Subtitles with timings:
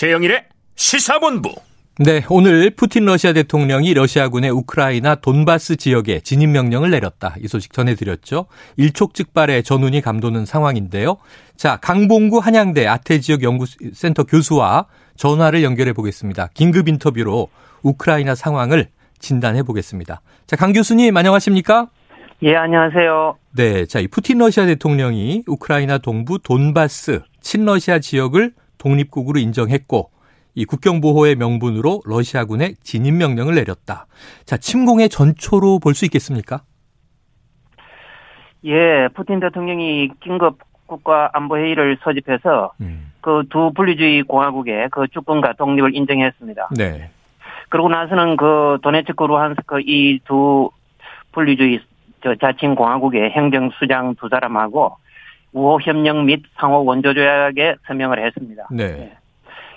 [0.00, 0.44] 최영일의
[0.76, 1.54] 시사본부.
[1.98, 7.34] 네, 오늘 푸틴 러시아 대통령이 러시아군의 우크라이나 돈바스 지역에 진입 명령을 내렸다.
[7.38, 8.46] 이 소식 전해드렸죠.
[8.78, 11.18] 일촉즉발의 전운이 감도는 상황인데요.
[11.54, 16.48] 자, 강봉구 한양대 아태 지역 연구센터 교수와 전화를 연결해 보겠습니다.
[16.54, 17.48] 긴급 인터뷰로
[17.82, 20.22] 우크라이나 상황을 진단해 보겠습니다.
[20.46, 21.90] 자, 강 교수님 안녕하십니까?
[22.42, 23.36] 예, 안녕하세요.
[23.54, 30.10] 네, 자, 이 푸틴 러시아 대통령이 우크라이나 동부 돈바스 친러시아 지역을 독립국으로 인정했고
[30.56, 34.06] 이 국경 보호의 명분으로 러시아군에 진입 명령을 내렸다.
[34.44, 36.62] 자, 침공의 전초로 볼 수 있겠습니까?
[38.64, 43.12] 예, 푸틴 대통령이 긴급 국가 안보 회의를 소집해서 음.
[43.20, 46.70] 그두 분리주의 공화국의 그 주권과 독립을 인정했습니다.
[46.76, 47.10] 네.
[47.68, 50.70] 그러고 나서는 그 도네츠크 루한스크 이 두
[51.32, 51.80] 분리주의
[52.22, 54.96] 저 자친 공화국의 행정 수장 두 사람하고
[55.52, 58.68] 우호 협력 및 상호 원조 조약에 서명을 했습니다.
[58.70, 58.86] 네.
[58.92, 59.12] 네.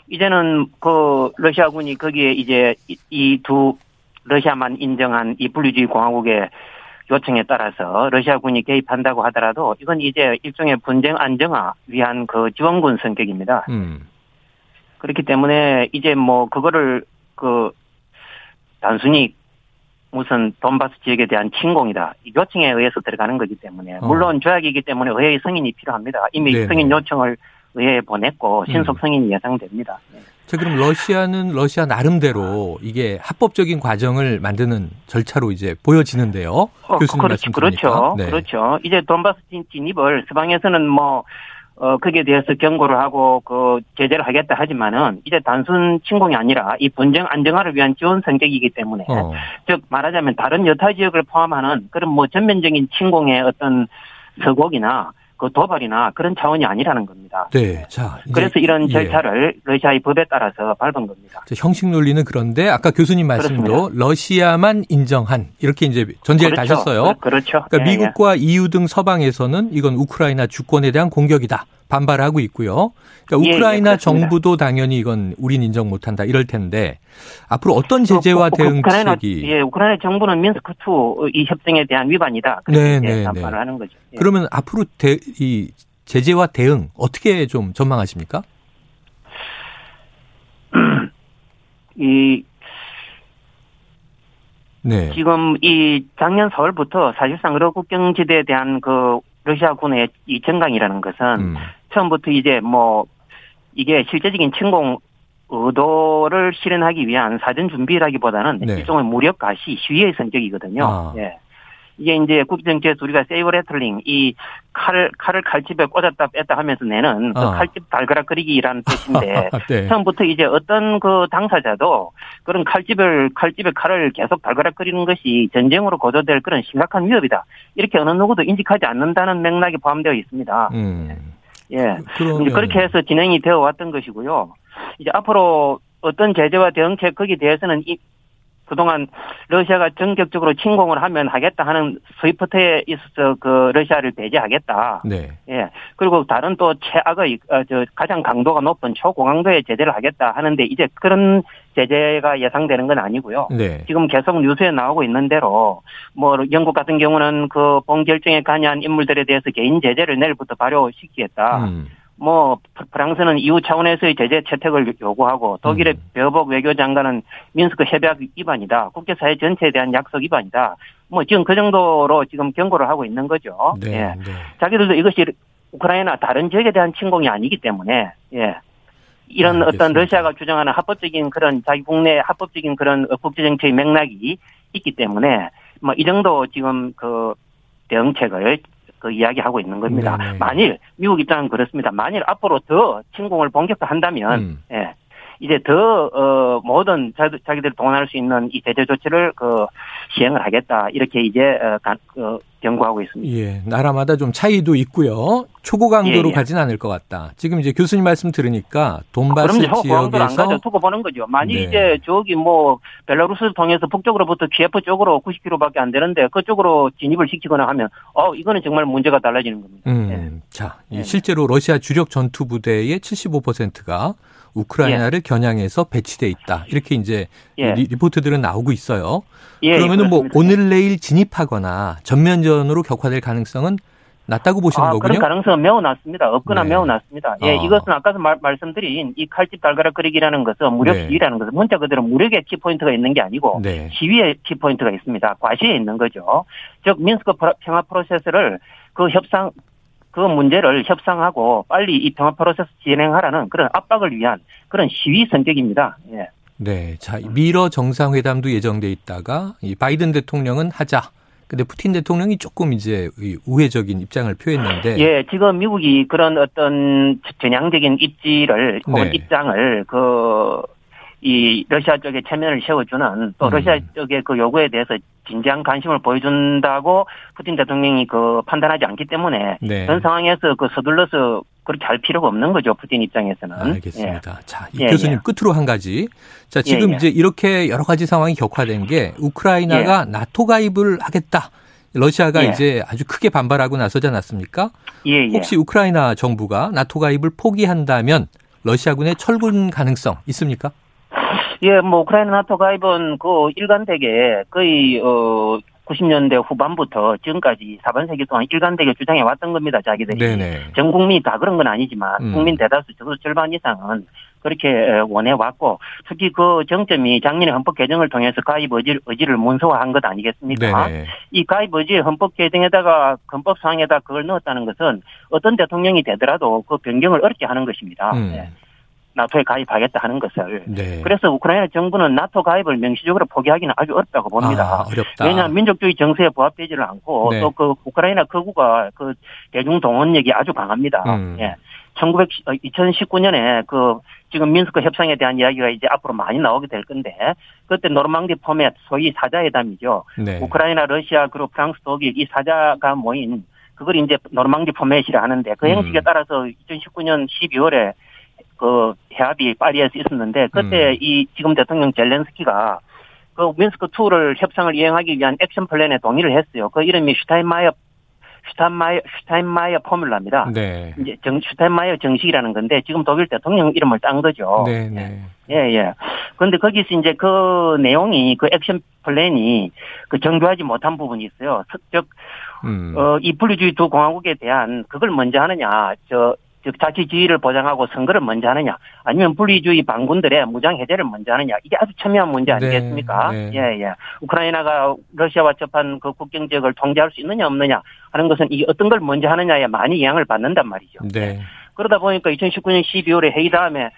[0.10, 2.76] 이제는 그 러시아군이 거기에 이제
[3.10, 3.78] 이 두
[4.26, 6.50] 러시아만 인정한 이 분리주의 공화국의
[7.12, 13.66] 요청에 따라서 러시아군이 개입한다고 하더라도 이건 이제 일종의 분쟁 안정화 위한 그 지원군 성격입니다.
[13.70, 14.08] 음.
[15.00, 17.04] 그렇기 때문에 이제 뭐 그거를
[17.36, 17.72] 그
[18.80, 19.36] 단순히
[20.14, 22.14] 무슨 돈바스 지역에 대한 침공이다.
[22.36, 24.06] 요청에 의해서 들어가는 거기 때문에 어.
[24.06, 26.20] 물론 조약이기 때문에 의회의 승인이 필요합니다.
[26.32, 26.68] 이미 네네.
[26.68, 27.36] 승인 요청을
[27.74, 29.00] 의회에 보냈고 신속 음.
[29.02, 29.98] 승인이 예상됩니다.
[30.14, 30.20] 네.
[30.46, 36.52] 자, 그럼 러시아는 러시아 나름대로 이게 합법적인 과정을 만드는 절차로 이제 보여지는데요.
[36.52, 38.26] 어, 교수님 그렇죠, 그렇죠, 네.
[38.26, 38.78] 그렇죠.
[38.84, 39.40] 이제 돈바스
[39.72, 41.24] 진입을 서방에서는 뭐
[41.76, 47.26] 어, 거기에 대해서 경고를 하고, 그, 제재를 하겠다 하지만은, 이제 단순 침공이 아니라, 이 분쟁
[47.28, 49.34] 안정화를 위한 지원 성격이기 때문에, 어.
[49.68, 53.88] 즉, 말하자면 다른 여타 지역을 포함하는 그런 뭐 전면적인 침공의 어떤
[54.44, 57.48] 서곡이나, 그 도발이나 그런 차원이 아니라는 겁니다.
[57.52, 57.86] 네.
[57.90, 58.20] 자.
[58.34, 58.94] 그래서 이런 예.
[58.94, 59.60] 절차를 예.
[59.64, 61.44] 러시아의 법에 따라서 밟은 겁니다.
[61.56, 64.06] 형식 논리는 그런데 아까 교수님 말씀도 그렇습니다.
[64.06, 66.74] 러시아만 인정한 이렇게 이제 전제를 그렇죠.
[66.76, 67.14] 다셨어요.
[67.20, 67.66] 그렇죠.
[67.70, 68.42] 그러니까 예, 미국과 예.
[68.42, 71.66] EU 등 서방에서는 이건 우크라이나 주권에 대한 공격이다.
[71.94, 72.92] 반발하고 있고요.
[73.26, 76.98] 그러니까 예, 예, 우크라이나 예, 정부도 당연히 이건 우린 인정 못한다 이럴 텐데
[77.48, 82.62] 앞으로 어떤 제재와 그, 대응책이 예, 우크라이나 정부는 민스크 2이 협정에 대한 위반이다.
[82.66, 83.58] 그렇게 네, 네, 반발을 네.
[83.58, 83.92] 하는 거죠.
[84.14, 84.18] 예.
[84.18, 85.70] 그러면 앞으로 대, 이
[86.06, 88.42] 제재와 대응 어떻게 좀 전망하십니까?
[91.96, 92.44] 이
[94.82, 95.12] 네.
[95.14, 101.56] 지금 이 작년 4월부터 사실상 러 국경지대에 대한 그 러시아군의 이 정강이라는 것은 음.
[101.94, 103.06] 처음부터 이제 뭐
[103.76, 104.98] 이게 실제적인 침공
[105.50, 108.74] 의도를 실현하기 위한 사전 준비라기보다는 네.
[108.78, 110.84] 일종의 무력 가시 시위의 성격이거든요.
[110.84, 111.14] 아.
[111.18, 111.38] 예.
[112.00, 114.34] 이게 이제 국정제에서 우리가 saber rattling 이
[114.74, 117.52] 칼을 칼을 칼집에 꽂았다 뺐다 하면서 내는 그 아.
[117.52, 119.88] 칼집 달그락거리기라는 뜻인데 네.
[119.88, 122.12] 처음부터 이제 어떤 그 당사자도
[122.44, 128.42] 그런 칼집을 칼집에 칼을 계속 달그락거리는 것이 전쟁으로 고조될 그런 심각한 위협이다 이렇게 어느 누구도
[128.42, 130.70] 인식하지 않는다는 맥락이 포함되어 있습니다.
[130.74, 131.34] 음.
[131.74, 131.98] 예.
[132.18, 132.54] 그러면...
[132.54, 134.54] 그렇게 해서 진행이 되어 왔던 것이고요.
[135.00, 137.98] 이제 앞으로 어떤 제재와 대응책 거기에 대해서는 이
[138.66, 139.08] 그동안
[139.50, 145.04] 러시아가 전격적으로 침공을 하면 하겠다 하는 스위프트에 있어서 그 러시아를 배제하겠다.
[145.06, 145.32] 네.
[145.50, 145.70] 예.
[145.96, 151.44] 그리고 다른 또 최악의 어, 저 가장 강도가 높은 초고강도의 제재를 하겠다 하는데 이제 그런
[151.76, 153.48] 제재가 예상되는 건 아니고요.
[153.52, 153.84] 네.
[153.88, 155.82] 지금 계속 뉴스에 나오고 있는 대로
[156.16, 161.66] 뭐 영국 같은 경우는 그 본 결정에 관여한 인물들에 대해서 개인 제재를 내일부터 발효시키겠다.
[161.66, 161.88] 음.
[162.24, 162.58] 뭐
[162.92, 166.02] 프랑스는 이후 차원에서의 제재 채택을 요구하고 독일의 음.
[166.14, 168.90] 베어복 외교장관은 민스크 협약 위반이다.
[168.94, 170.78] 국제사회 전체에 대한 약속 위반이다.
[171.10, 173.74] 뭐 지금 그 정도로 지금 경고를 하고 있는 거죠.
[173.82, 174.00] 네, 예.
[174.24, 174.32] 네.
[174.62, 175.26] 자기들도 이것이
[175.74, 178.56] 우크라이나 다른 지역에 대한 침공이 아니기 때문에 예.
[179.28, 184.38] 이런 네, 어떤 러시아가 주장하는 합법적인 그런 자기 국내 합법적인 그런 국제 정책의 맥락이
[184.72, 185.50] 있기 때문에
[185.82, 187.34] 뭐 이 정도 지금 그
[187.90, 188.60] 대응책을
[189.04, 190.16] 그 이야기하고 있는 겁니다.
[190.16, 190.38] 네네.
[190.38, 191.92] 만일 미국 입장은 그렇습니다.
[191.92, 194.64] 만일 앞으로 더 침공을 본격화한다면 음.
[194.72, 194.94] 예.
[195.40, 199.66] 이제 더 어, 모든 자기들 동원할 수 있는 이 제재 조치를 그
[200.16, 203.38] 시행을 하겠다 이렇게 이제 어, 가, 어, 경고하고 있습니다.
[203.38, 205.46] 예, 나라마다 좀 차이도 있고요.
[205.62, 206.34] 초고 강도로 예, 예.
[206.34, 207.32] 가진 않을 것 같다.
[207.36, 211.26] 지금 이제 교수님 말씀 들으니까 돈바스 아, 지역에서 두고 보는 거죠.
[211.28, 211.64] 만약 네.
[211.64, 217.90] 이제 저기 뭐 벨라루스 통해서 북쪽으로부터 키예프 쪽으로 90km밖에 안 되는데 그쪽으로 진입을 시키거나 하면
[218.14, 219.84] 어 이거는 정말 문제가 달라지는 겁니다.
[219.88, 220.42] 음, 예.
[220.50, 221.04] 자, 예.
[221.04, 224.14] 실제로 러시아 주력 전투 부대의 75%가
[224.54, 225.22] 우크라이나를 예.
[225.22, 226.66] 겨냥해서 배치돼 있다.
[226.70, 227.28] 이렇게 이제
[227.58, 227.74] 예.
[227.74, 229.24] 리, 포트들은 나오고 있어요.
[229.64, 233.78] 예, 그러면은 뭐 오늘 내일 진입하거나 전면전으로 격화될 가능성은
[234.26, 235.10] 낮다고 보시는 아, 거군요.
[235.10, 236.32] 그런 가능성은 매우 낮습니다.
[236.32, 236.70] 없거나 네.
[236.70, 237.36] 매우 낮습니다.
[237.44, 237.54] 예, 아.
[237.62, 241.08] 이것은 아까도 말, 말씀드린 이 칼집 달가락거리기라는 것은 무력 네.
[241.08, 243.90] 시위라는 것은 문자 그대로 무력의 키포인트가 있는 게 아니고 네.
[243.92, 245.36] 시위의 키포인트가 있습니다.
[245.40, 246.46] 과시에 있는 거죠.
[246.86, 248.60] 즉 민스크 평화 프로세스를
[248.94, 249.52] 그 협상
[250.14, 254.40] 그 문제를 협상하고 빨리 이 평화 프로세스 진행하라는 그런 압박을 위한
[254.70, 255.98] 그런 시위 성격입니다.
[256.12, 256.28] 예.
[256.58, 256.96] 네.
[257.00, 261.02] 자, 미러 정상회담도 예정돼 있다가 이 바이든 대통령은 하자.
[261.48, 267.98] 근데 푸틴 대통령이 조금 이제 이 우회적인 입장을 표했는데 예, 지금 미국이 그런 어떤 전향적인
[268.00, 269.12] 입지를 혹은 네.
[269.14, 270.62] 입장을 그
[271.24, 273.50] 이 러시아 쪽에 체면을 세워주는 또 음.
[273.50, 279.86] 러시아 쪽의 그 요구에 대해서 진지한 관심을 보여준다고 푸틴 대통령이 그 판단하지 않기 때문에 네.
[279.86, 283.56] 그런 상황에서 그 서둘러서 그렇게 할 필요가 없는 거죠 푸틴 입장에서는.
[283.56, 284.40] 알겠습니다.
[284.46, 285.20] 자, 이 예, 교수님 예.
[285.24, 286.10] 끝으로 한 가지.
[286.50, 286.98] 자, 지금 예, 예.
[286.98, 291.52] 이제 이렇게 여러 가지 상황이 격화된 게 우크라이나가 나토 가입을 하겠다.
[291.94, 292.50] 러시아가 예.
[292.50, 294.72] 이제 아주 크게 반발하고 나서지 않았습니까?
[295.06, 295.30] 예, 예.
[295.32, 298.28] 혹시 우크라이나 정부가 나토 가입을 포기한다면
[298.64, 300.72] 러시아군의 철군 가능성 있습니까?
[301.62, 308.46] 예, 뭐 우크라이나 나토 가입은 그 일관되게 거의 어 90년대 후반부터 지금까지 4반 세기 동안
[308.50, 309.82] 일관되게 주장해 왔던 겁니다.
[309.82, 310.18] 자기들이.
[310.18, 310.72] 네네.
[310.76, 312.34] 전 국민이 다 그런 건 아니지만 음.
[312.34, 314.06] 국민 대다수 적어도 절반 이상은
[314.40, 320.04] 그렇게 원해 왔고 특히 그 정점이 작년에 헌법 개정을 통해서 가입 의지, 의지를 문서화한 것
[320.04, 320.88] 아니겠습니까?
[320.88, 321.06] 네네.
[321.32, 327.24] 이 가입 의지 헌법 개정에다가 헌법 사항에다 그걸 넣었다는 것은 어떤 대통령이 되더라도 그 변경을
[327.24, 328.12] 어렵게 하는 것입니다.
[328.12, 328.32] 음.
[328.34, 328.50] 네.
[329.16, 330.64] 나토에 가입하겠다 하는 것을.
[330.68, 331.02] 네.
[331.04, 334.64] 그래서 우크라이나 정부는 나토 가입을 명시적으로 포기하기는 아주 어렵다고 봅니다.
[334.64, 335.26] 아, 어렵다.
[335.26, 337.40] 왜냐하면 민족주의 정세에 부합되지를 않고 네.
[337.40, 339.14] 또그 우크라이나 극우가 그
[339.52, 341.04] 대중 동원력이 아주 강합니다.
[341.06, 341.38] 음.
[341.40, 341.56] 예.
[341.96, 342.30] 1900
[342.64, 344.00] 2019년에 그
[344.32, 347.16] 지금 민스크 협상에 대한 이야기가 이제 앞으로 많이 나오게 될 건데
[347.68, 350.04] 그때 노르망디 포맷 소위 사자회담이죠.
[350.26, 350.40] 네.
[350.42, 353.44] 우크라이나, 러시아 그리고 프랑스, 독일 이 사자가 모인
[353.76, 355.76] 그걸 이제 노르망디 포맷이라 하는데 그 음.
[355.76, 357.94] 형식에 따라서 2019년 12월에
[358.58, 360.98] 그 회합이 파리에서 있었는데 그때 음.
[361.00, 362.80] 이 지금 대통령 젤렌스키가
[363.34, 366.70] 그 민스크 2를 협상을 이행하기 위한 액션 플랜에 동의를 했어요.
[366.70, 367.72] 그 이름이 슈타인마이어
[368.50, 370.52] 슈타인마이어 슈타인마이어 formula입니다.
[370.54, 370.94] 네.
[371.00, 374.64] 이제 정 슈타인마이어 정식이라는 건데 지금 독일 대통령 이름을 딴 거죠.
[374.68, 375.22] 네, 네.
[375.50, 375.94] 예, 예.
[376.36, 379.72] 그런데 거기서 이제 그 내용이 그 액션 플랜이
[380.10, 381.64] 그 정교하지 못한 부분이 있어요.
[381.92, 382.08] 즉,
[382.64, 382.94] 음.
[382.98, 388.22] 어, 이 분리주의 두 공화국에 대한 그걸 먼저 하느냐, 저, 즉 자치 지위를 보장하고 선거를
[388.22, 393.32] 먼저 하느냐, 아니면 분리주의 반군들의 무장 해제를 먼저 하느냐, 이게 아주 첨예한 문제 아니겠습니까?
[393.32, 393.58] 네, 네.
[393.58, 393.94] 예, 예.
[394.22, 397.82] 우크라이나가 러시아와 접한 그 국경 지역을 통제할 수 있느냐 없느냐
[398.12, 401.00] 하는 것은 이 어떤 걸 먼저 하느냐에 많이 영향을 받는단 말이죠.
[401.14, 401.40] 네.
[401.74, 403.90] 그러다 보니까 2019년 12월에 회의 다음에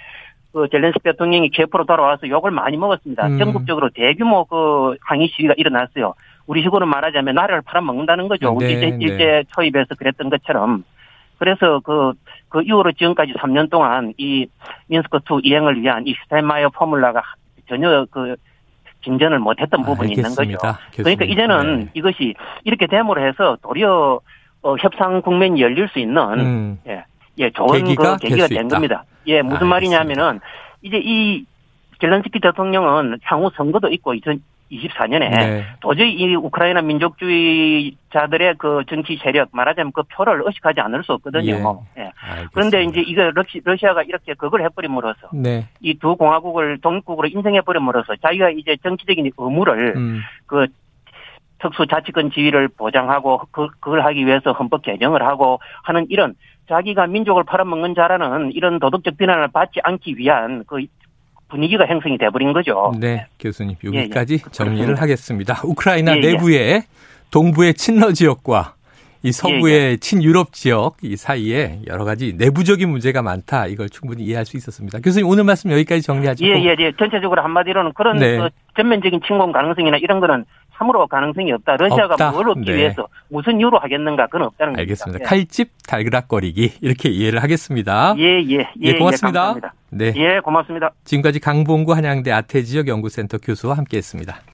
[0.55, 3.27] 그 젤렌스키 대통령이 키예프로 돌아와서 욕을 많이 먹었습니다.
[3.27, 3.37] 음.
[3.37, 6.13] 전국적으로 대규모 그 항의 시위가 일어났어요.
[6.47, 8.55] 우리 식으로 말하자면 나라를 팔아먹는다는 거죠.
[8.59, 8.97] 네, 일제, 네.
[9.01, 10.85] 일제 초입에서 그랬던 것처럼.
[11.37, 12.13] 그래서 그,
[12.49, 14.47] 그 이후로 지금까지 3년 동안 이
[14.89, 17.21] 민스크2 이행을 위한 이 슈타인마이어 formula가
[17.67, 18.35] 전혀 그
[19.03, 20.57] 진전을 못했던 부분이 있는 거죠.
[20.95, 21.25] 그러니까.
[21.25, 21.89] 이제는 네.
[21.93, 22.33] 이것이
[22.63, 24.19] 이렇게 됨으로 해서 도리어
[24.63, 26.79] 어, 협상 국면이 열릴 수 있는 음.
[27.37, 28.75] 예, 좋은 계기가 그 계기가 된 있다.
[28.75, 29.03] 겁니다.
[29.27, 29.75] 예, 무슨 알겠습니다.
[29.75, 30.39] 말이냐면은
[30.81, 31.45] 이제 이
[31.99, 34.15] 젤렌스키 대통령은 향후 선거도 있고
[34.71, 35.65] 2024년에 네.
[35.79, 41.83] 도저히 이 우크라이나 민족주의자들의 그 정치 세력 말하자면 그 표를 의식하지 않을 수 없거든요.
[41.97, 42.11] 예.
[42.19, 42.49] 알겠습니다.
[42.53, 45.67] 그런데 이제 이거 러시, 러시아가 이렇게 그걸 해버림으로써 네.
[45.81, 50.21] 이두 공화국을 독립국으로 인정해버림으로써 자기가 이제 정치적인 의무를 음.
[50.45, 50.67] 그
[51.59, 56.35] 특수자치권 지위를 보장하고 그, 그걸 하기 위해서 헌법 개정을 하고 하는 이런
[56.67, 60.83] 자기가 민족을 팔아먹는 자라는 이런 도덕적 비난을 받지 않기 위한 그
[61.55, 62.93] 분위기가 형성이 돼버린 거죠.
[62.99, 63.99] 네, 교수님 예, 예.
[64.01, 65.01] 여기까지 정리를 그렇습니다.
[65.01, 65.61] 하겠습니다.
[65.63, 66.31] 우크라이나 예, 예.
[66.33, 66.83] 내부의
[67.31, 68.73] 동부의 친러 지역과
[69.23, 73.67] 이 서부의 예, 친유럽 지역 이 사이에 여러 가지 내부적인 문제가 많다.
[73.67, 74.99] 이걸 충분히 이해할 수 있었습니다.
[74.99, 76.91] 교수님 오늘 말씀 여기까지 정리하시고 예, 예, 예.
[76.99, 78.37] 전체적으로 한마디로는 그런 네.
[78.37, 80.45] 그 전면적인 침공 가능성이나 이런 거는
[80.77, 81.77] 참으로 가능성이 없다.
[81.77, 82.31] 러시아가 없다.
[82.31, 82.77] 뭘 얻기 네.
[82.77, 85.19] 위해서 무슨 이유로 하겠는가 그건 없다는 알겠습니다.
[85.19, 85.29] 겁니다.
[85.29, 88.15] 칼집 달그락거리기 이렇게 이해를 하겠습니다.
[88.17, 89.53] 예, 예, 예, 예, 고맙습니다.
[89.53, 89.73] 감사합니다.
[89.91, 90.91] 네, 예, 고맙습니다.
[91.05, 94.35] 지금까지 강봉구 한양대 아태지역 연구센터 교수와 함께했습니다.